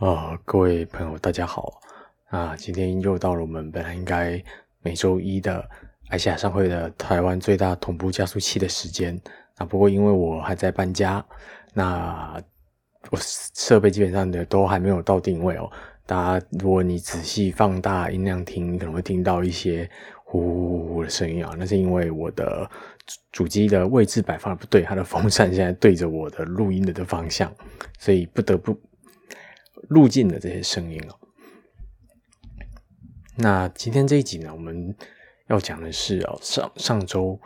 [0.00, 1.78] 啊，各位朋友，大家好
[2.30, 2.56] 啊！
[2.56, 4.42] 今天又到了我们本来应该
[4.80, 5.62] 每周一的
[6.08, 9.20] 爱夏商会的台湾最大同步加速器的时间
[9.58, 9.66] 啊。
[9.66, 11.22] 不过因为我还在搬家，
[11.74, 12.42] 那
[13.10, 15.70] 我设备基本上的都还没有到定位哦。
[16.06, 19.86] 大家如果你仔细放大音量听，可能会听到一些
[20.24, 21.54] 呼呼呼的声音啊。
[21.58, 22.66] 那是因为我的
[23.32, 27.52] 主机的位置摆放不对，它的风扇现在对着我的录音的的方向，
[27.98, 28.74] 所以不得不。
[29.88, 31.18] 路径的这些声音哦，
[33.36, 34.94] 那今天这一集呢，我们
[35.48, 37.40] 要讲的是哦，上上周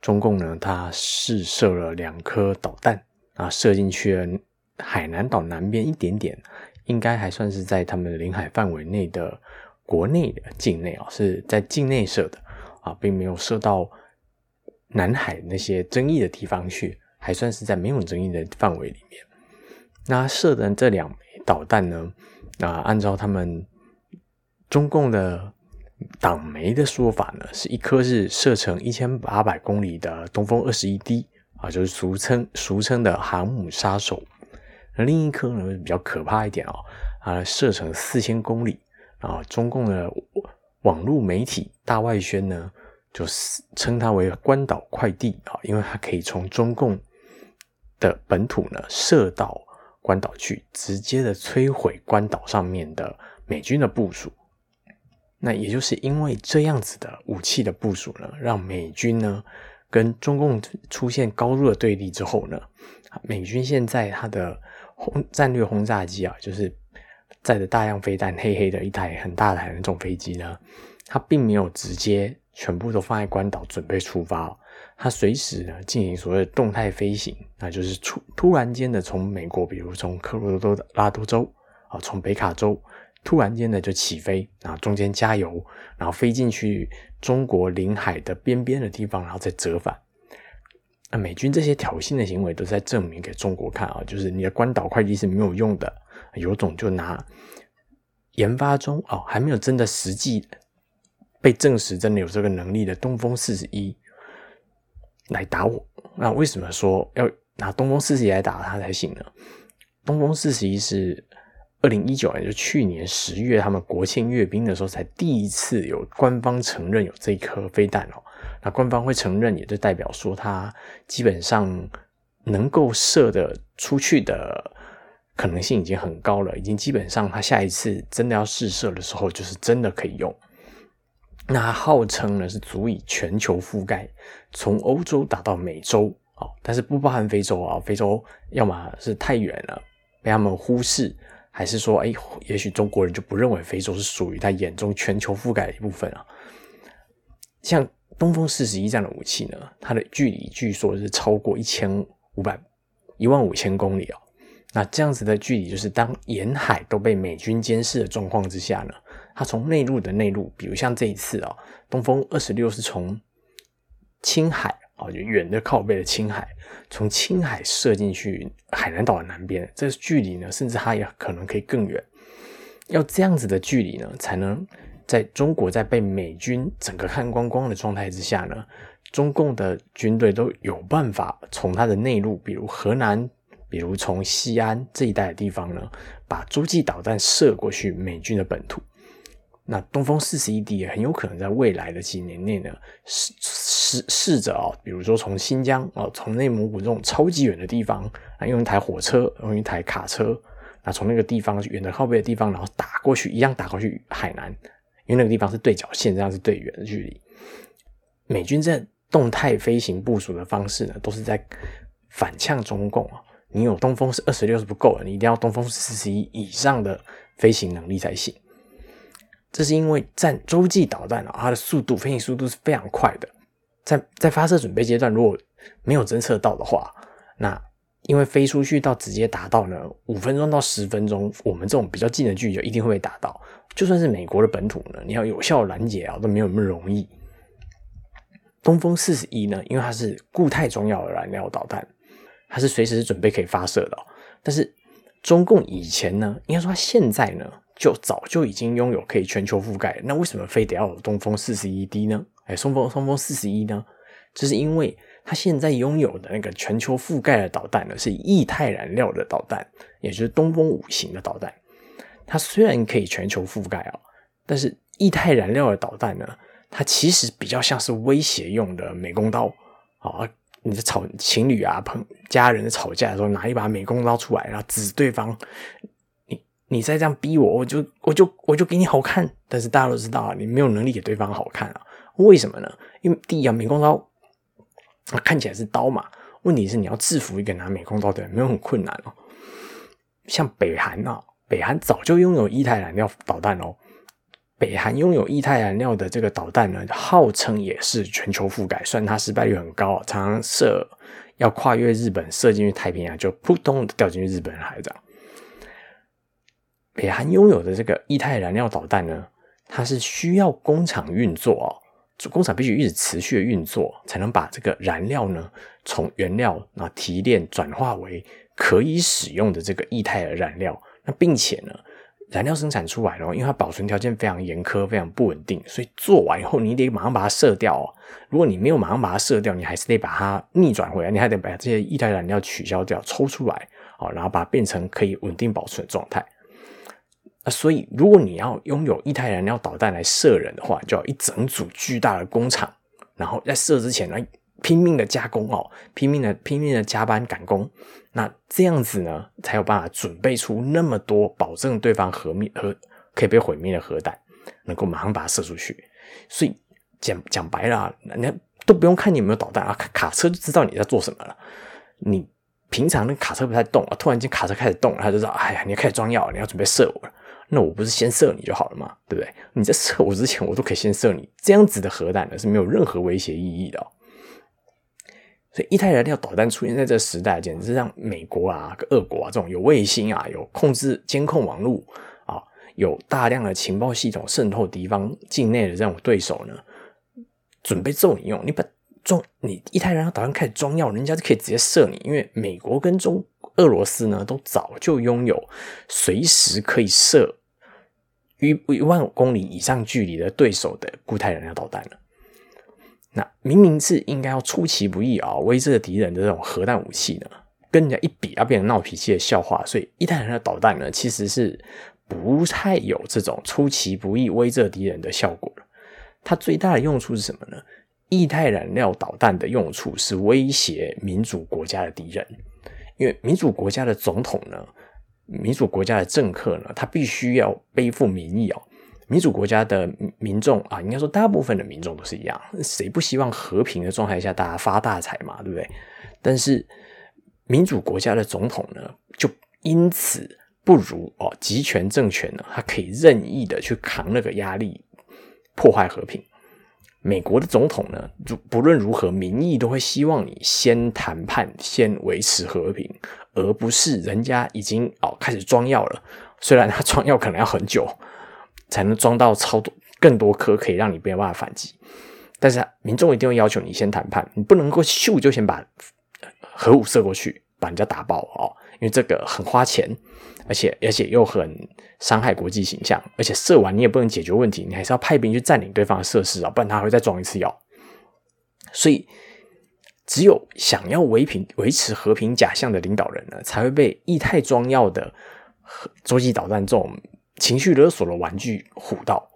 [0.00, 3.04] 中共呢，它试射了两颗导弹
[3.34, 4.38] 啊，射进去了
[4.78, 6.36] 海南岛南边一点点，
[6.86, 9.40] 应该还算是在他们领海范围内的
[9.84, 12.38] 国内的境内啊，是在境内射的
[12.80, 13.88] 啊，并没有射到
[14.88, 19.22] 南海那些争议的地方去，还算是在没有争议的范围里面。
[20.06, 21.16] 那射的这两枚。
[21.48, 22.12] 导弹呢？
[22.60, 23.64] 啊按照他们
[24.68, 25.50] 中共的
[26.20, 34.22] 党媒的说法呢，是一颗是射程一千八百公里的东风二十一 D 啊，就是俗称俗称的航母杀手。
[34.94, 36.74] 那另一颗呢比较可怕一点哦，
[37.20, 38.78] 啊，射程四千公里
[39.20, 40.12] 啊，中共的
[40.82, 42.70] 网络媒体大外宣呢，
[43.14, 43.24] 就
[43.74, 46.98] 称它为关岛快递啊，因为它可以从中共
[47.98, 49.58] 的本土呢射到。
[50.00, 54.32] 关岛去直接的摧毁关岛上面的美军的部署，
[55.38, 59.42] 那也就是因为这样子的武器的部署呢，让美军呢
[59.90, 62.60] 跟中共出现高度的对立之后呢，
[63.22, 64.58] 美军现在它的
[64.94, 66.74] 轰战略轰炸机啊，就是
[67.42, 70.58] 载着大量飞弹黑黑的一台很大台的那种飞机呢，
[71.06, 74.56] 它并没有直接全部都放在关岛准备出发。
[75.00, 81.48] 它随时呢进行所谓的动态飞行，那就是突突然间的从美国，比如从科罗多拉多州
[81.88, 82.82] 啊，从北卡州
[83.22, 85.64] 突然间的就起飞，然后中间加油，
[85.96, 86.90] 然后飞进去
[87.20, 89.96] 中国领海的边边的地方，然后再折返。
[91.12, 95.90] 那美军这些挑衅的行为都在证明给中国看啊，就是你的关岛快递是没有用的，
[96.34, 97.24] 有种就拿
[98.32, 100.44] 研发中哦还没有真的实际
[101.40, 103.96] 被证实真的有这个能力的东风四十一。
[105.28, 105.84] 来打我？
[106.16, 109.24] 那为什么说要拿东风四十一来打他才行呢？
[110.04, 111.24] 东风四十一是
[111.80, 118.22] 二零一九年，就去年十月他们国庆阅兵的时候，才第一次有官方承认有这一颗飞弹哦。
[118.62, 120.72] 那官方会承认，也就代表说它
[121.06, 121.88] 基本上
[122.44, 124.72] 能够射的出去的
[125.36, 130.34] 可能性已经很高了，已经基本上它下一次真的要试射的时候，就是真的可以用。
[131.50, 134.06] 那号称呢是足以全球覆盖，
[134.52, 137.80] 从欧洲打到美洲啊，但是不包含非洲啊。
[137.80, 139.82] 非洲要么是太远了，
[140.22, 141.16] 被他们忽视，
[141.50, 142.12] 还是说，哎，
[142.46, 146.24] 也许中国人就不认为非洲是属于他眼中全球覆盖的一部分啊。
[147.62, 147.88] 像
[148.18, 152.04] 东风四十一这样的武器呢，它的距离据说是超过一千
[152.34, 152.60] 五百
[153.16, 154.16] 一万五千公里哦。
[154.74, 158.92] 那这样子的距离，就是当沿海都被美军监视的状况之下呢？
[159.38, 161.56] 它从内陆的内陆，比如像这一次啊，
[161.88, 163.16] 东风二十六是从
[164.20, 166.48] 青海啊，就远的靠背的青海，
[166.90, 172.02] 从青海射进去海南岛的南边，这距离呢，甚至它也可能可以更远。
[172.88, 174.66] 要这样子的距离呢，才能
[175.06, 178.66] 在中国在被美军整个看光光的状态之下呢，
[179.12, 183.30] 中共的军队都有办法从它的内陆，比如河南，
[183.68, 185.88] 比如从西安这一带的地方呢，
[186.26, 188.82] 把洲际导弹射过去美军的本土。
[189.70, 192.74] 那东风四十一 D 也很有可能在未来的几年内呢，
[193.04, 200.34] 试试试着啊，比如说从新疆啊，从内蒙古这种超级远的地方啊，用一台火车，用一台卡车，
[200.82, 204.50] 那从那个地方远的靠背的地方，然后打过去，一样打过去海南，
[205.04, 207.20] 因为那个地方是对角线，这样是最远的距离。
[208.26, 211.38] 美军在动态飞行部署的方式呢，都是在
[212.08, 213.20] 反呛中共啊，
[213.50, 216.98] 你有东风是二十六是不够的，你一定要东风四十一以上的
[217.36, 218.34] 飞行能力才行。
[219.50, 223.28] 这是因为战洲际导弹啊，它的速度飞行速度是非常快的，
[223.84, 225.36] 在在发射准备阶段，如果
[225.82, 226.92] 没有侦测到的话，
[227.38, 227.60] 那
[228.02, 233.40] 因为飞出去到直接达到呢，五分钟到十分钟，我们这种比较近的距离就一定会被打到。
[233.74, 237.08] 就算是美国的本土呢，你要有效拦截啊，都没有那么容易。
[238.62, 241.86] 东风四十一呢，因为它是固态中药的燃料导弹，
[242.48, 243.96] 它是随时准备可以发射的。
[244.42, 244.74] 但是
[245.22, 247.44] 中共以前呢，应该说它现在呢。
[247.80, 252.26] 就早就已经拥有可以全球覆盖，那为什么非得要有东风四十一 D 呢？
[252.46, 253.86] 哎，东风东风四十一呢？
[254.34, 259.64] 这是因为它现在拥有的那个全球覆盖的导弹呢，是液态燃料的导弹，
[260.00, 261.54] 也就是东风五型的导弹。
[262.26, 264.00] 它虽然可以全球覆盖啊，
[264.44, 266.28] 但是液态燃料的导弹呢，
[266.68, 269.54] 它其实比较像是威胁用的美工刀
[269.98, 270.28] 啊。
[270.68, 275.36] 你的吵情侣啊，朋家人吵架的时候，拿一把美工刀出来，然后指对方，
[276.26, 279.28] 你你再这样逼我，我就我就我就给你好看。
[279.48, 281.80] 但是大家都知道啊，你没有能力给对方好看啊。
[282.16, 282.70] 为什么呢？
[283.00, 284.08] 因为第一啊，美工刀
[285.24, 286.04] 看起来是刀嘛，
[286.42, 289.12] 问题是你要制服一个拿美工刀的人，没有很困难哦。
[290.26, 293.74] 像北韩啊，北韩早就拥有液态燃料导弹哦。
[294.58, 300.84] 北韩拥有液态燃料的这个导弹呢，号称也是全球覆盖，虽然它失败率很高，常常射
[301.36, 305.00] 要跨越日本射进去太平洋，就扑通掉进去日本海这样。
[306.92, 309.24] 北韩拥有的这个液态燃料导弹呢，
[309.68, 311.70] 它是需要工厂运作哦，
[312.28, 315.48] 工厂必须一直持续的运作，才能把这个燃料呢
[315.84, 318.26] 从原料啊提炼转化为
[318.56, 321.72] 可以使用的这个液态的燃料，那并且呢。
[322.30, 327.94] 燃料生产出来了，因为它保存条件非常严苛、非常不稳定，所以做完以后你得马上把它射掉。
[328.28, 336.24] 如果你没有马上把它射掉，你还是得把它逆转回来，你还得把这些液态燃料取消掉、抽出来，哦，然后把它变成可以稳定保存的状态。
[337.46, 342.70] 所以，如果你要拥有液态燃料导弹来射人的话，就要一整组巨大的工厂，
[343.16, 344.16] 然后在射之前呢。
[344.62, 347.68] 拼命的加工哦，拼命的拼命的加班赶工，
[348.12, 352.74] 那这样子呢，才有办法准备出那么多保证对方核灭核
[353.14, 354.18] 可以被毁灭的核弹，
[354.64, 355.84] 能够马上把它射出去。
[356.28, 356.56] 所以
[357.00, 358.32] 讲讲白了，人家
[358.66, 361.36] 都不用看你有没有导弹啊，卡车就知道你在做什么了。
[361.98, 362.26] 你
[362.70, 367.12] 平常那卡车不太动啊，突然间卡车开始动了，他就知道，哎呀，你要开始装药，你要准备射我了。
[367.50, 369.34] 那我不是先射你就好了嘛，对不对？
[369.54, 371.28] 你在射我之前，我都可以先射你。
[371.40, 373.86] 这样子的核弹呢，是没有任何威胁意义的哦。
[375.58, 381.82] 所以，液态燃料导弹出现在这个时代，简直是让美国啊、俄国啊这种有卫星啊、有控制监控网络
[382.26, 382.40] 啊、
[382.76, 386.54] 有大量的情报系统渗透敌方境内的这种对手呢，
[387.64, 388.40] 准备揍你用。
[388.46, 388.64] 你把
[389.02, 392.00] 装你液态燃料导弹开始装药，人家就可以直接射你。
[392.04, 393.24] 因为美国跟中
[393.56, 395.42] 俄罗斯呢，都早就拥有
[395.88, 397.34] 随时可以射
[398.38, 401.98] 一一万公里以上距离的对手的固态燃料导弹了。
[403.18, 407.28] 那明明是应该要出其不意啊，威慑敌人的这种核弹武器呢，
[407.68, 409.60] 跟人家一比，要变成闹脾气的笑话。
[409.66, 411.58] 所以，一弹人的导弹呢，其实是
[412.06, 415.52] 不太有这种出其不意威慑敌人的效果
[416.22, 417.60] 它最大的用处是什么呢？
[418.10, 422.24] 液态燃料导弹的用处是威胁民主国家的敌人，
[422.98, 424.64] 因为民主国家的总统呢，
[425.26, 428.62] 民主国家的政客呢，他必须要背负民意哦。
[429.08, 435.66] 民主国家的民众啊，应该说大部分的民众都是一样，谁不希望和平的状态下大家发大财嘛，对不对？
[436.20, 436.64] 但是
[437.46, 439.28] 民主国家的总统呢，就
[439.62, 444.84] 因此不如哦集权政权呢，他可以任意的去扛那个压力，
[445.56, 446.22] 破坏和平。
[447.00, 448.10] 美国的总统呢，
[448.50, 452.92] 不论如何，民意都会希望你先谈判，先维持和平，
[453.32, 456.02] 而不是人家已经哦开始装药了，
[456.40, 457.88] 虽然他装药可能要很久。
[458.68, 461.74] 才能装到超多更多颗，可以让你没有办法反击。
[462.40, 465.64] 但是民众一定会要求你先谈判，你不能够咻就先把
[466.40, 469.88] 核武射过去，把人家打爆哦，因为这个很花钱，
[470.46, 477.60] 而且而且又很伤害国际形象，而且射完你也不能解决问题，你还是要派兵去占领对方的设施啊，不然他会再装一次药。
[478.72, 479.04] 所以，
[480.06, 485.12] 只有想要维平维持和平假象的领导人呢，才会被液态装药的
[486.04, 486.96] 洲际导弹这种。
[487.38, 489.28] 情绪勒索的玩具虎到，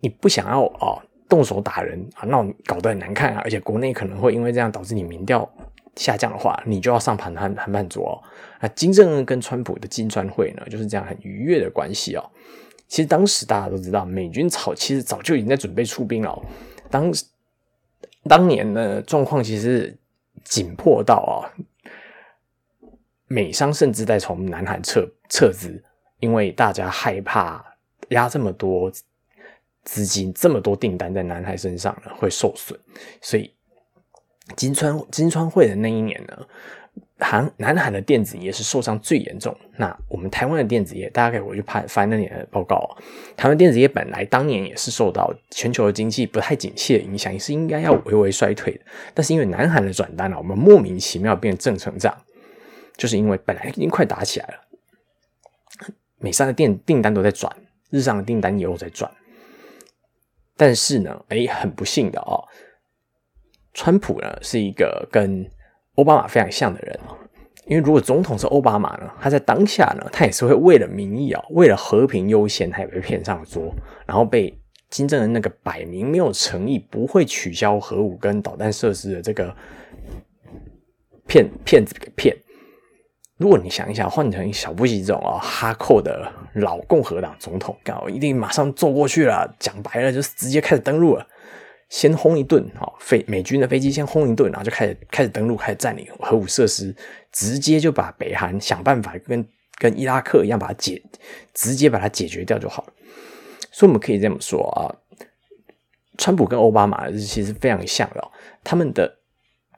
[0.00, 5.48] 你不想要啊动手打人啊，那搞得很难看啊，而且国内可能会因为这样导致你民调
[5.96, 8.22] 下降的话，你就要上盘谈谈判桌
[8.60, 8.68] 啊。
[8.68, 12.30] 金正恩跟川普的金川会呢，就是这样很愉悦的关系哦。
[12.86, 16.40] 其实当时大家都知道，美军早其实早就已经在准备出兵了。
[16.90, 17.12] 当
[18.24, 19.98] 当年的状况其实
[20.44, 21.52] 紧迫到啊，
[23.26, 25.84] 美商甚至在从南韩撤撤资。
[26.20, 27.64] 因为大家害怕
[28.08, 28.90] 压这么多
[29.84, 32.78] 资金、这么多订单在南海身上呢会受损，
[33.20, 33.52] 所以
[34.56, 36.46] 金川金川会的那一年呢，
[37.18, 39.56] 韩南海的电子业是受伤最严重。
[39.76, 42.96] 那我们台湾的电子业，大家可以回去翻翻那年的报告。
[43.36, 48.80] 台湾电子业本来当年也是受到全球的经济不太景气的影响，也是应该要微微衰退的。
[49.14, 52.16] 但是因为南海的转单呢，我们莫名其妙变正成长，
[52.96, 54.67] 就是因为本来已经快打起来了。
[56.18, 57.54] 美商的订订单都在转，
[57.90, 59.10] 日上的订单也有在转，
[60.56, 62.42] 但是呢，哎，很不幸的哦，
[63.72, 65.48] 川普呢是一个跟
[65.94, 66.98] 奥巴马非常像的人
[67.66, 73.74] 因为如果总统是奥巴马呢，他在当下呢，他也是会为了民意啊，为了和平优先，他也被骗上桌，
[74.06, 74.58] 然后被
[74.88, 79.54] 金正恩那个摆明没有诚意、不会取消核武跟导弹设施的这个
[81.26, 82.34] 骗骗子给骗。
[83.38, 89.54] 如果你想一想，换成小布希这种啊哈扣的老共和党总统，搞一定马上坐过去了。
[89.60, 91.24] 讲白了，就是直接开始登陆了，
[91.88, 96.92] 先轰一顿啊，飞美军的飞机先轰一顿，然后就开始开始登陆，开始占领核武设施，
[97.30, 101.00] 直接就把北韩想办法跟跟伊拉克一样把它解，
[101.54, 102.92] 直接把它解决掉就好了。
[103.70, 104.90] 所以我们可以这么说啊，
[106.16, 108.28] 川普跟奥巴马其实非常像的，
[108.64, 109.17] 他们的。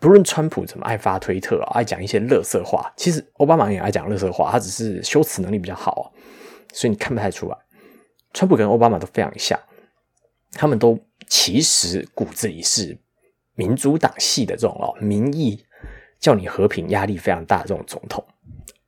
[0.00, 6.10] 不论川普怎么爱发推特，爱讲一些乐色话，其实奥巴马也爱讲乐色话，他只是修辞能力比较好，
[6.72, 7.56] 所以你看不太出来。
[8.32, 9.58] 川普跟奥巴马都非常像，
[10.52, 12.98] 他们都其实骨子里是
[13.54, 15.62] 民主党系的这种哦，民意
[16.18, 18.24] 叫你和平压力非常大的这种总统。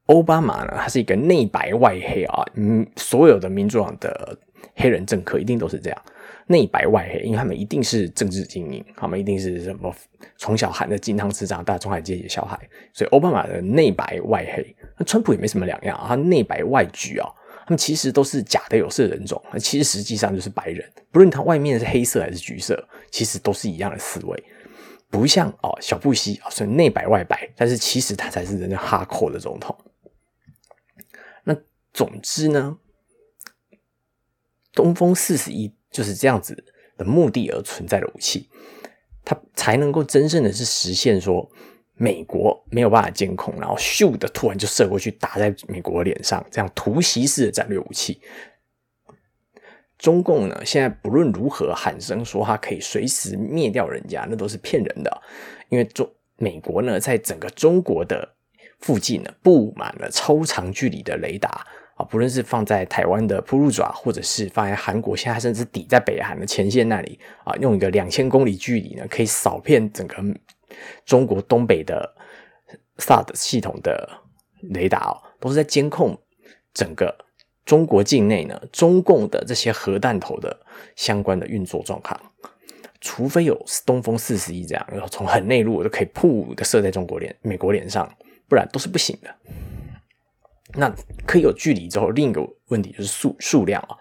[0.06, 4.38] 奥巴马呢，他是一个内白外黑啊，嗯，所有的民主党的
[4.74, 6.02] 黑人政客一定都是这样。
[6.48, 9.94] 内白外黑，因为他们一定是政治精英，他们一定是什么
[10.36, 12.58] 从小含着金汤匙长大中海阶级小孩，
[12.92, 17.28] 所以奥巴马的内白外黑，那川普也没什么两样，他内白外橘啊，
[17.64, 24.44] 他们其实都是假的有色人种，其实实际上就是白人，不论他外面是黑色还是橘色，其实都是一样的思维，
[25.08, 29.74] 不像哦小布希啊，虽然内白外白，但是其实他才是真正哈扣的总统。
[31.44, 31.56] 那
[31.94, 32.76] 总之呢，
[34.72, 35.72] 东风四十一。
[35.92, 36.64] 就是这样子
[36.96, 38.48] 的目的而存在的武器，
[39.26, 41.46] 它才能够真正的是实现说
[41.92, 48.22] 美国没有办法监控，然后咻的突然就射过去打在美国脸上，这样突袭式的战略武器。
[49.98, 55.22] 中共呢，现在不论如何喊声说它可以随时灭掉人家，那都是骗人的，
[55.68, 58.34] 因为中美国呢，在整个中国的
[58.78, 61.66] 附近呢，布满了超长距离的雷达。
[61.94, 70.16] 啊，不论是放在台湾的铺路爪，或者是放在韩国，现在甚至抵在北韩的前线那里啊，用一个两千公里距离呢，可以扫遍整个
[71.04, 72.14] 中国东北的
[72.98, 74.08] SAD 系统的
[74.70, 76.18] 雷达哦，都是在监控
[76.72, 77.14] 整个
[77.64, 80.58] 中国境内呢，中共的这些核弹头的
[80.96, 82.18] 相关的运作状况。
[83.04, 88.08] 除非有东风四十一这样，然后从很内陆都可以噗的射在中国脸、美国脸上，
[88.48, 89.34] 不然都是不行的。
[90.74, 90.94] 那
[91.26, 93.96] 可以有距离之后，另一个问题就是数数量啊。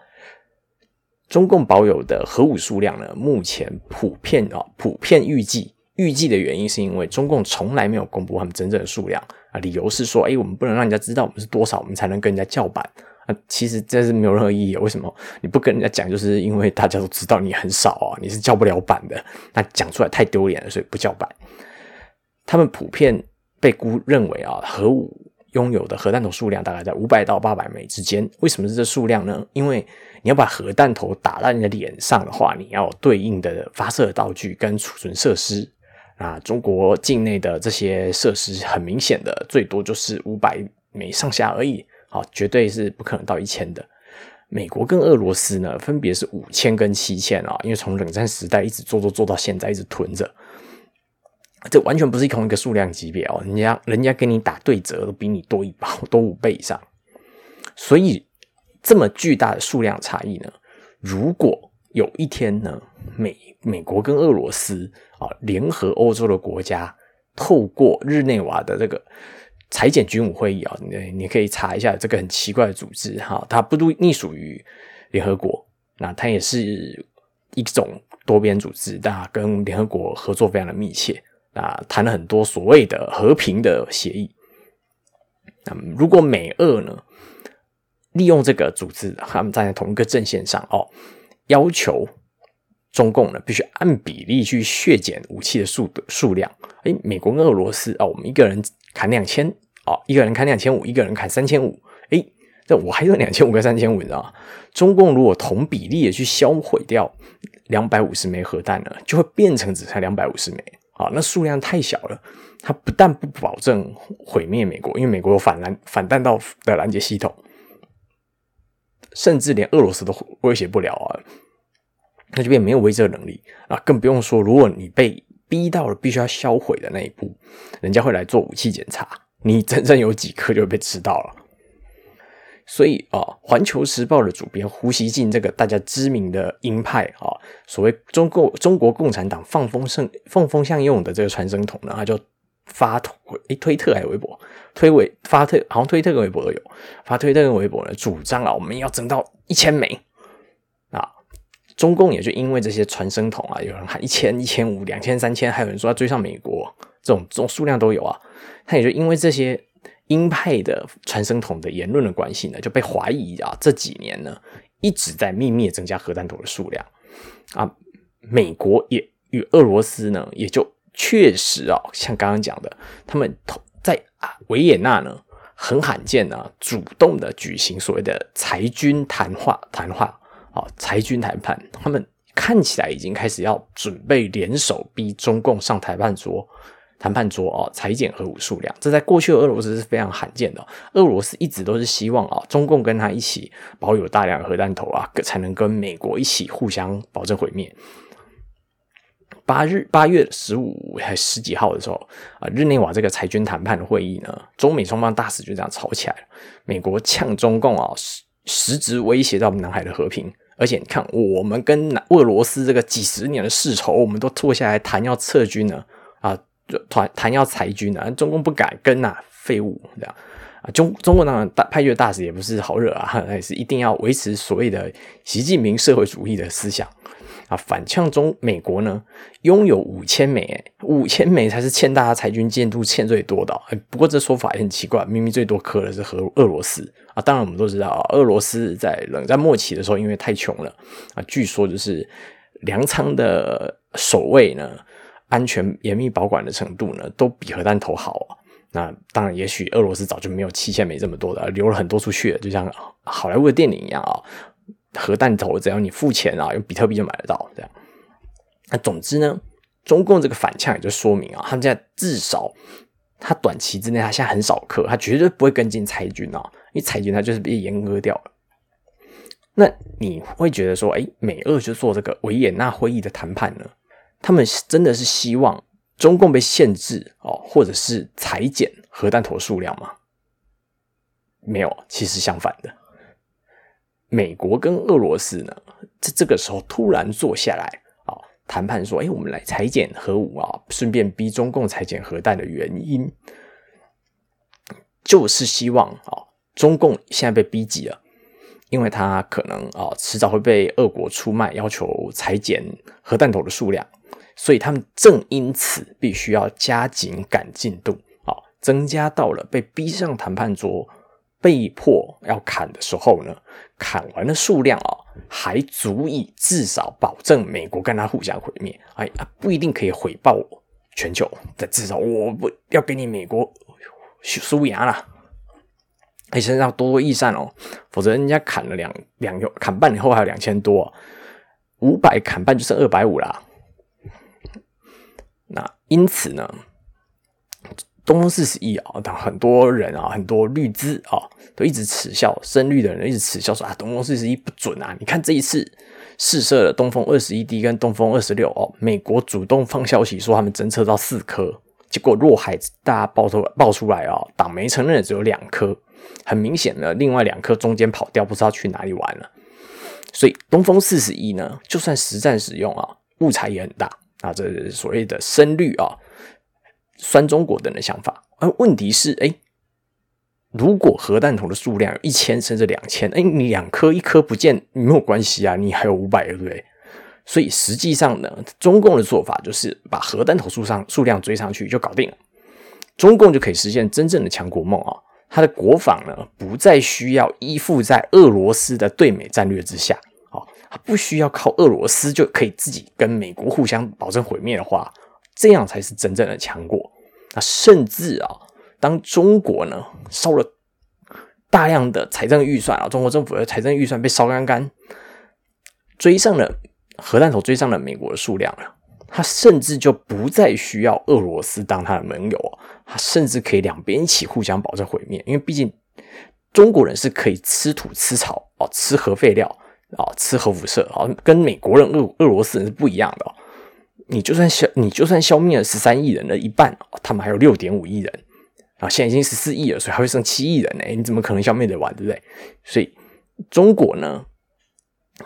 [1.28, 12.84] 中共保有的核武数量呢，目前普遍啊，普遍预计预计的原因是因为中共从来没有公布他们真正的数量啊，理由是说，哎，我们不能让人家知道我们是多少，我们才能跟人家叫板
[13.26, 13.36] 啊。
[13.48, 14.76] 其实这是没有任何意义。
[14.76, 16.10] 为什么你不跟人家讲？
[16.10, 19.24] 就是因为大家都知道你很少啊，你是叫不了板的。
[19.54, 21.30] 那讲出来太丢脸了，所以不叫板。
[22.46, 23.24] 他们普遍
[23.62, 25.31] 被估认为啊，核武。
[25.52, 28.30] 拥有的核弹头数量大概在五百到八百枚之间。
[28.40, 29.46] 为什么是这数量呢？
[29.54, 29.86] 因为
[30.22, 35.70] 你要把核弹头打在你的脸上的话，你要对应的发射道具跟储存设施。
[36.18, 41.84] 啊，中国境内的这些设施很明显的，最多就是五百枚上下而已。
[42.10, 43.84] 好，绝对是不可能到一千的。
[44.48, 50.30] 美国跟俄罗斯呢，分别是五千跟七千啊，因为从冷战时代一直做做做到现在，一直囤着。
[51.70, 56.80] 这完全不是同一个数量级别哦，人家人家跟你打对折都比你多一包， 多五倍以上。
[57.76, 58.26] 所以
[58.82, 60.52] 这么巨大的数量差异呢，
[61.00, 62.82] 如果有一天呢，
[63.16, 66.94] 美美国跟俄罗斯啊联合欧洲的国家，
[67.36, 69.02] 透过日内瓦的这个
[69.70, 74.64] 裁减军武会议啊，你你可以查一下这个很奇怪的组织哈，它不都隶属于
[75.12, 75.64] 联合国，
[76.00, 77.06] 那它也是
[77.54, 77.88] 一种
[78.26, 81.22] 多边组织，但跟联合国合作非常的密切。
[81.54, 84.34] 啊，谈了很多所谓的和平的协议。
[85.66, 87.04] 那么，如果美俄呢，
[88.14, 90.88] 利用这个组织，他们站在同一个阵线上哦，
[91.48, 92.08] 要求
[92.92, 96.52] 中共呢必须按比例去削减武器的数数量。
[96.84, 98.62] 哎，美国跟俄罗斯啊，我们一个人
[98.94, 99.48] 砍两千
[99.86, 101.80] 哦，一个人砍两千五，一个人砍三千五。
[102.10, 102.26] 哎，
[102.66, 104.34] 这我还有两千五跟三千五，你知道吗？
[104.74, 107.14] 中共如果同比例的去销毁掉
[107.66, 110.64] 两百五十枚核弹呢，就会变成只剩两百五十枚。
[111.02, 112.22] 啊，那数量太小了，
[112.62, 117.34] 它不但不保证毁灭美国，因为美国有反拦反弹道的拦截系统，
[119.14, 121.20] 甚至连俄罗斯都威胁不了啊，
[122.36, 127.36] 那就变没有威慑能力啊，更不用说如果你被逼到了必须要销毁的那一步，
[127.82, 129.08] 人家会来做武器检查，
[129.44, 131.36] 你 真正有几颗就被吃到了。
[132.74, 137.28] 所以啊，《环球时报》的主编胡锡进这个大家知名的鹰派啊，
[137.68, 142.18] 所谓中共中国共产党放风盛放风向用的这个传声筒呢，他就
[142.68, 143.14] 发推
[143.50, 144.40] 诶推特还是微博
[144.74, 146.62] 推微发特好像推特跟微博都有
[147.04, 150.00] 发推特跟微博呢，主张啊我们要增到一千枚
[150.92, 151.06] 啊，
[151.76, 156.74] 中共也就因为这些传声筒啊，有人喊一千、一千五、两千、三千，还有人说要追上美国，
[157.04, 158.18] 这种这种数量都有啊，
[158.66, 159.62] 他也就因为这些
[160.12, 164.38] 鹰派的传声筒的言论的关系呢，就被怀疑啊这几年呢
[164.82, 166.86] 一直在秘密增加核弹头的数量
[167.54, 167.70] 啊，
[168.20, 169.00] 美国也
[169.30, 170.66] 与俄罗斯呢也就。
[170.94, 172.78] 确实啊，像刚刚讲的，
[173.08, 173.38] 他们
[173.82, 175.24] 在啊维也纳呢，
[175.56, 180.20] 很罕见呢，主动的举行所谓的裁军谈话，谈话
[180.54, 186.46] 啊，裁军谈判，他们看起来已经开始要准备联手逼中共上谈判桌，
[187.02, 190.64] 谈判桌啊，裁减核武数量，这在过去的俄罗斯是非常罕见的。
[190.94, 197.76] 俄罗斯一直都是希望啊，中共跟他一起保有大量核弹头啊，才能跟美国一起互相保证毁灭。
[199.48, 201.96] 八日八月十五还十几号的时候
[202.40, 206.22] 啊，日内瓦这个裁军谈判的会议呢，中美双方大使就这样吵起来了。
[206.66, 210.32] 美国呛中共啊，实实质威胁到南海的和平。
[210.58, 215.84] 而且你看，我们跟俄罗斯这个几十年的世仇，我们都坐下来谈要撤军呢，
[216.90, 220.16] 谈谈要裁军呢，中共不敢跟呐，废物这样
[220.62, 220.72] 啊。
[220.72, 224.92] 中中国当然大派去的大使也不是好惹啊，也是一定要维持所谓的
[225.24, 226.88] 习近平社会主义的思想。
[227.48, 229.04] 啊，反呛中美国呢，
[229.42, 233.54] 拥有五千枚，五千枚才是欠大家裁军进度欠最多的。
[233.90, 237.22] 不过这说法也很奇怪，明明最多磕的是和俄罗斯啊。
[237.22, 240.74] 当然我们都知道啊，俄罗斯在冷战末期的时候，因为太穷了
[241.14, 242.08] 啊，据说就是
[242.62, 244.72] 粮仓的守卫呢，
[245.32, 248.38] 安全严密保管的程度呢，都比核弹头好啊。
[248.72, 252.72] 那当然，也许俄罗斯早就没有七千枚这么多的，留了很多出去，就像
[253.04, 254.22] 好莱坞的电影一样啊。
[254.94, 257.50] 核弹头只要你付钱啊，用比特币就买得到。
[257.56, 257.72] 这样，
[258.70, 259.40] 那总之呢，
[259.84, 262.52] 中共这个反呛也就说明啊，他们现在至少
[263.20, 266.42] 他短期之内他现在很少克，他绝对不会跟进裁军啊，
[266.74, 268.32] 因为裁军他就是被阉割掉了。
[269.56, 273.66] 那你会觉得说，哎，美俄就做这个维也纳会议的谈判呢？
[274.22, 275.64] 他们真的是希望
[275.98, 279.94] 中共被限制哦，或者是裁减核弹头数量吗？
[281.42, 282.72] 没有，其实相反的。
[284.10, 285.56] 美国跟俄罗斯呢，
[286.00, 288.14] 在这个时候突然坐下来啊，
[288.46, 293.12] 谈判说：“哎，我们来裁减核武啊，顺便逼中共裁减核弹的原因，
[295.04, 298.02] 就是希望啊，中共现在被逼急了，
[298.70, 302.64] 因为他可能啊，迟早会被俄国出卖，要求裁减
[303.02, 303.88] 核弹头的数量，
[304.44, 307.92] 所以他们正因此必须要加紧赶进度
[308.26, 310.90] 啊，增加到了被逼上谈判桌。”
[311.42, 313.36] 被迫要砍的时候呢，
[313.76, 314.94] 砍完的数量啊，
[315.28, 318.80] 还足以至少保证美国跟他互相毁灭。
[318.94, 320.38] 哎，不一定可以毁爆
[320.96, 321.28] 全球，
[321.58, 323.52] 但至少我不要给你美国
[324.22, 325.04] 输牙了。
[326.30, 327.52] 哎，身上多多益善哦，
[327.90, 330.94] 否则人家砍了两两砍半以后还有两千多，
[331.80, 333.42] 五百砍半就剩二百五啦。
[335.92, 336.50] 因此呢？
[338.06, 341.20] 东风四十一啊，很多人啊，很多绿资啊，
[341.54, 344.96] 都一直耻笑深绿的人，一直耻笑说啊，东风四十一不准啊！
[344.98, 345.70] 你看这一次
[346.18, 355.78] 试射了东风二十一 D 跟东风二十六哦，美国主动放消息说他们侦测到四颗，结果若海大家爆出爆出来啊，党媒承认只有两颗，
[356.24, 359.30] 很明显的另外两颗中间跑掉，不知道去哪里玩了。
[360.14, 363.90] 所以东风四十一呢，就算实战使用啊，误差也很大
[364.22, 365.98] 啊，这所谓的深绿啊。
[367.04, 369.34] 酸中国人的想法，而问题是，哎，
[370.52, 376.64] 如果核弹头的数量有一千甚至两千，哎，你两颗一颗不见没有关系啊，你还有五百，对不对？
[377.26, 382.18] 所以实际上呢，中共的做法就是把核弹头数上数量追上去就搞定了，
[382.98, 384.94] 中共就可以实现真正的强国梦啊！
[385.28, 390.00] 它的国防呢，不再需要依附在俄罗斯的对美战略之下，
[390.72, 394.92] 它不需要靠俄罗斯就可以自己跟美国互相保证毁灭的话。
[395.34, 396.92] 这样才是真正的强国。
[397.34, 398.30] 那甚至啊，
[398.80, 400.46] 当中国呢烧了
[401.50, 404.70] 大量的财政预算啊，中国政府的财政预算被烧干干，
[405.98, 406.60] 追上了
[406.98, 408.76] 核弹头，追上了美国的数量了。
[409.08, 415.24] 他甚至就不再需要俄罗斯当他的盟友，他甚至可以两边一起互相保证毁灭。
[415.26, 415.74] 因为毕竟
[416.54, 419.58] 中国人是可以吃土吃草哦，吃核废料
[419.98, 423.36] 啊，吃核辐射啊，跟美国人、俄俄罗斯人是不一样的。
[424.08, 428.24] 你就算消，你就算消灭了十三亿人的一半，他们还有六点五亿人
[428.80, 430.84] 啊，现在已经十四亿了，所以还会剩七亿人呢。
[430.90, 432.22] 你怎么可能消灭得完，对不对？
[432.64, 432.94] 所以
[433.50, 434.26] 中国呢，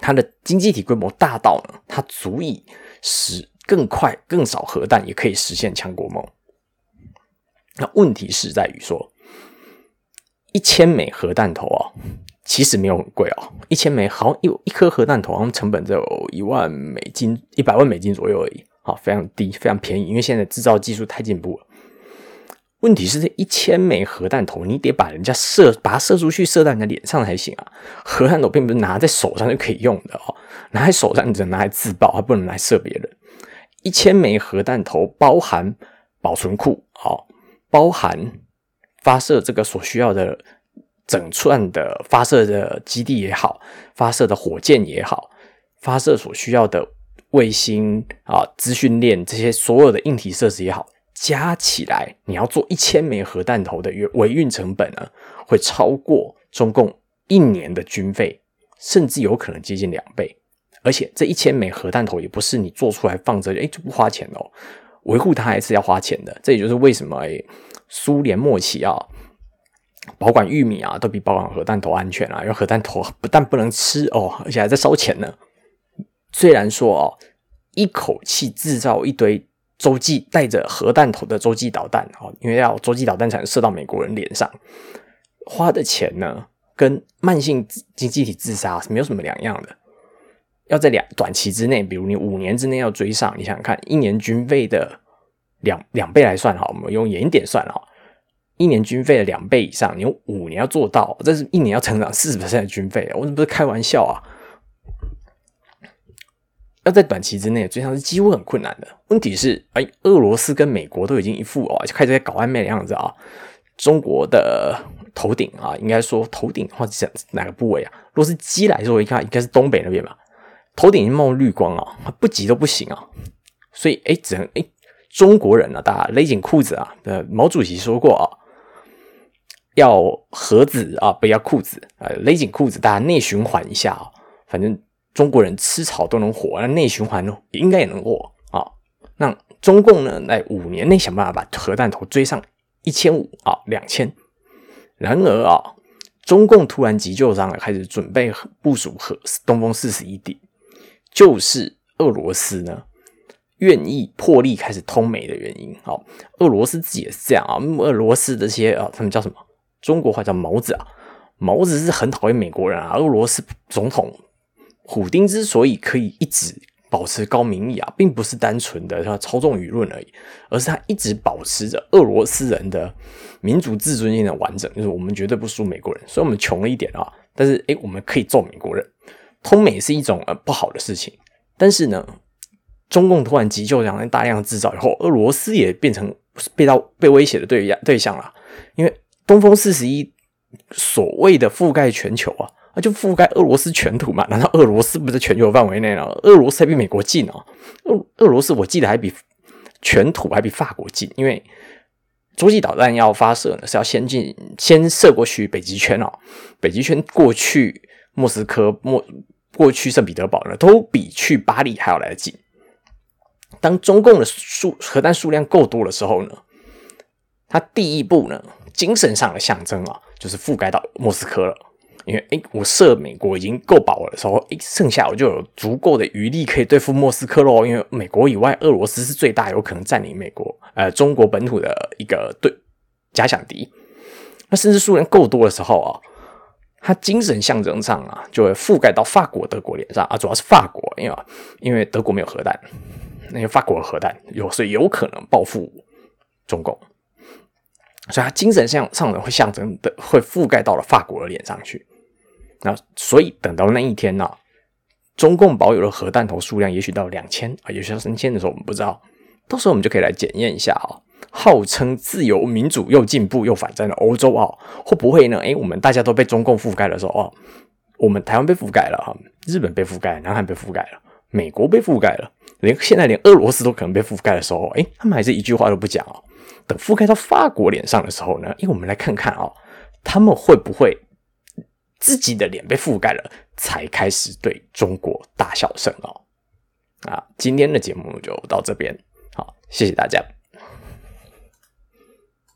[0.02, 2.64] 它的经济体规模大到呢，它足以
[3.02, 6.24] 使更快、更少核弹也可以实现强国梦。
[7.78, 9.12] 那问题是在于说，
[10.52, 11.90] 一千枚核弹头啊，
[12.46, 21.66] 其实没有很贵哦，一千枚好像一一颗核弹头好像成本只有一万美金，一百万美金左右而已，好，非常低，非常便宜，因为现在制造技术太进步了。
[22.82, 27.66] 问题是这一千枚核弹头，你得把人家射，把它射出去，射到人家脸上才行啊！
[28.04, 30.36] 核弹头并不是拿在手上就可以用的哦，
[30.70, 33.10] 拿在手上你只能拿来自爆，它不能来射别人。
[33.82, 35.76] 一千枚核弹头包含
[36.22, 37.28] 保存库，好，
[37.72, 38.34] 包含
[39.02, 40.38] 发射这个所需要的
[41.08, 43.60] 整串的发射的基地也好，
[43.94, 45.30] 发射的火箭也好，
[45.82, 46.88] 发射所需要的
[47.32, 50.88] 卫星啊、资讯链这些所有的硬体设施也好。
[51.14, 55.10] 加起来，你要做一千枚核弹头的维运成本呢，
[55.48, 56.94] 会超过中共
[57.30, 58.42] 一年的军费，
[58.82, 60.36] 甚至有可能接近两倍。
[60.84, 64.52] 而且这一千枚核弹头也不是你做出来放着，哎就不花钱哦，
[65.04, 66.38] 维护它还是要花钱的。
[66.44, 67.42] 这也就是为什么哎，
[67.88, 68.94] 苏联末期啊，
[70.18, 75.34] 保管玉米啊都比保管核弹头安全啊，因为核弹头 不但不能吃哦，而且还在烧钱呢。
[76.32, 77.06] 虽然说哦，
[77.74, 79.48] 一口气制造一堆。
[79.78, 84.50] 洲际带着核弹头的洲际导弹，哦，因为要洲际导弹才能射到美国人脸上，
[85.46, 89.76] 花的钱呢，跟慢性经济体自杀是没有什么两样的。
[90.68, 95.02] 要在两短期之内，比如你五年之内要追上，你想想看，一年军费的
[95.60, 97.82] 两两倍来算哈，我们用严点算哈，
[98.58, 104.24] 一年军费的两倍以上，你用五年要做到，这是一年要成长四十的军费，我怎不是开玩笑啊？
[106.84, 108.88] 要在短期之内追上是几乎很困难的。
[109.08, 113.12] 问题是，哎，俄罗斯跟美国都已经一副哦，就开始在搞暧昧的样子啊。
[113.76, 114.80] 中国的
[115.14, 117.92] 头顶啊，应该说头顶或者哪个部位啊？
[118.14, 120.16] 如果是鸡来说，一看应该是东北那边吧。
[120.76, 123.04] 头顶已经冒绿光啊，不急都不行啊。
[123.74, 124.64] 所以，哎，只能哎，
[125.10, 126.96] 中国人呢，大家勒紧裤子啊。
[127.04, 128.24] 呃，毛主席说过啊，
[129.76, 134.12] 要盒子啊，不要裤子啊，勒紧裤子，大家内循环一下啊，
[134.48, 134.78] 反正。
[135.14, 138.68] 中国人吃草都能活，那内循环呢，应该也能活啊。
[139.16, 142.44] 那中共呢，在五年内想办法把核弹头追上
[142.84, 144.14] 一千五啊，两千。
[144.98, 145.76] 然而啊，
[146.24, 148.30] 中共突然急救上来，开始准备
[148.62, 150.42] 部署核东风四十一 D，
[151.14, 152.84] 就是俄罗斯呢
[153.60, 155.74] 愿意破例开始通美的原因。
[155.82, 156.04] 好，
[156.40, 157.56] 俄罗斯自己也是这样啊。
[157.56, 159.38] 俄罗斯这些啊，他们叫什么？
[159.86, 160.86] 中国话叫毛子啊。
[161.38, 162.96] 毛子是很讨厌美国人啊。
[162.98, 164.12] 俄罗斯总统。
[164.88, 166.54] 虎丁之所以可以一直
[166.92, 170.08] 保持高民意啊，并不是单纯的他操纵舆论而已，
[170.48, 172.94] 而是他一直保持着俄罗斯人的
[173.42, 176.04] 民族自尊心的完整，就是我们绝对不输美国人。
[176.06, 177.02] 所以我们穷了一点啊，
[177.34, 178.86] 但是诶，我们可以揍美国人。
[179.42, 181.12] 通美是一种呃不好的事情，
[181.58, 182.08] 但是呢，
[182.88, 186.14] 中共突然急救这样大量制造以后，俄罗斯也变成
[186.56, 188.32] 被到被威胁的对象对象了，
[188.76, 190.14] 因为东风四十一
[190.72, 192.50] 所谓的覆盖全球啊。
[192.78, 194.28] 那就覆盖俄罗斯全土嘛？
[194.30, 196.04] 难道俄罗斯不在全球范围内呢？
[196.24, 197.46] 俄罗斯还比美国近哦。
[197.86, 199.14] 俄俄罗斯我记得还比
[199.82, 201.42] 全土还比法国近，因为
[202.36, 206.12] 洲际导弹要发射呢，是要先进先射过去北极圈哦。
[206.60, 207.82] 北极圈过去
[208.14, 209.02] 莫斯科、莫
[209.56, 212.34] 过去圣彼得堡呢，都比去巴黎还要来得近。
[213.62, 216.30] 当中共的数核弹数量够多的时候呢，
[217.48, 221.56] 它第一步呢，精神上的象征啊，就是覆盖到莫斯科了。
[222.06, 227.66] 因为诶，我射美国已经够饱了的时候，诶，剩下我就有足够的余力可以对付莫斯科喽。
[227.66, 232.54] 因为美国以外，俄罗斯是最大有可能占领美国呃中国本土的一个对
[233.12, 233.68] 假想敌。
[234.50, 235.98] 那甚至数量够多的时候啊，
[236.82, 241.18] 它精神象征上啊，就会覆盖到法国、德国脸上啊，主要是法国，因为
[241.60, 242.56] 因为德国没有核弹，
[243.32, 245.68] 那个法国核弹有，所以有可能报复
[246.46, 246.80] 中共。
[248.10, 251.86] 所以他精神上上的会象征的会覆盖到了法国的脸上去。
[252.62, 254.30] 那所以等到那一天呢，
[255.16, 259.02] 中共保有的核弹头数量也许到两千啊，也许到三千的时候，我们不知道。
[259.48, 260.90] 到时候我们就可以来检验一下啊，
[261.30, 264.50] 号称自由民主又进步又反战的欧洲啊，
[264.84, 265.38] 会不会呢？
[265.40, 267.32] 诶，我们大家都被中共覆盖的时候哦，
[268.00, 269.16] 我们台湾被覆盖了哈，
[269.46, 276.24] 日本被覆盖，南韩被覆盖了，美国被覆盖了，连现在连俄罗斯都可能被覆盖的时候，诶，他们还是一句话都不讲哦。
[276.68, 279.52] 等覆盖到法国脸上的时候呢，因为我们来看看啊，
[280.04, 280.98] 他们会不会？
[281.98, 286.22] 自己的脸被覆盖了，才开始对中国大笑声哦。
[287.10, 288.96] 啊，今天的节目就到这边，
[289.34, 290.35] 好，谢谢大家。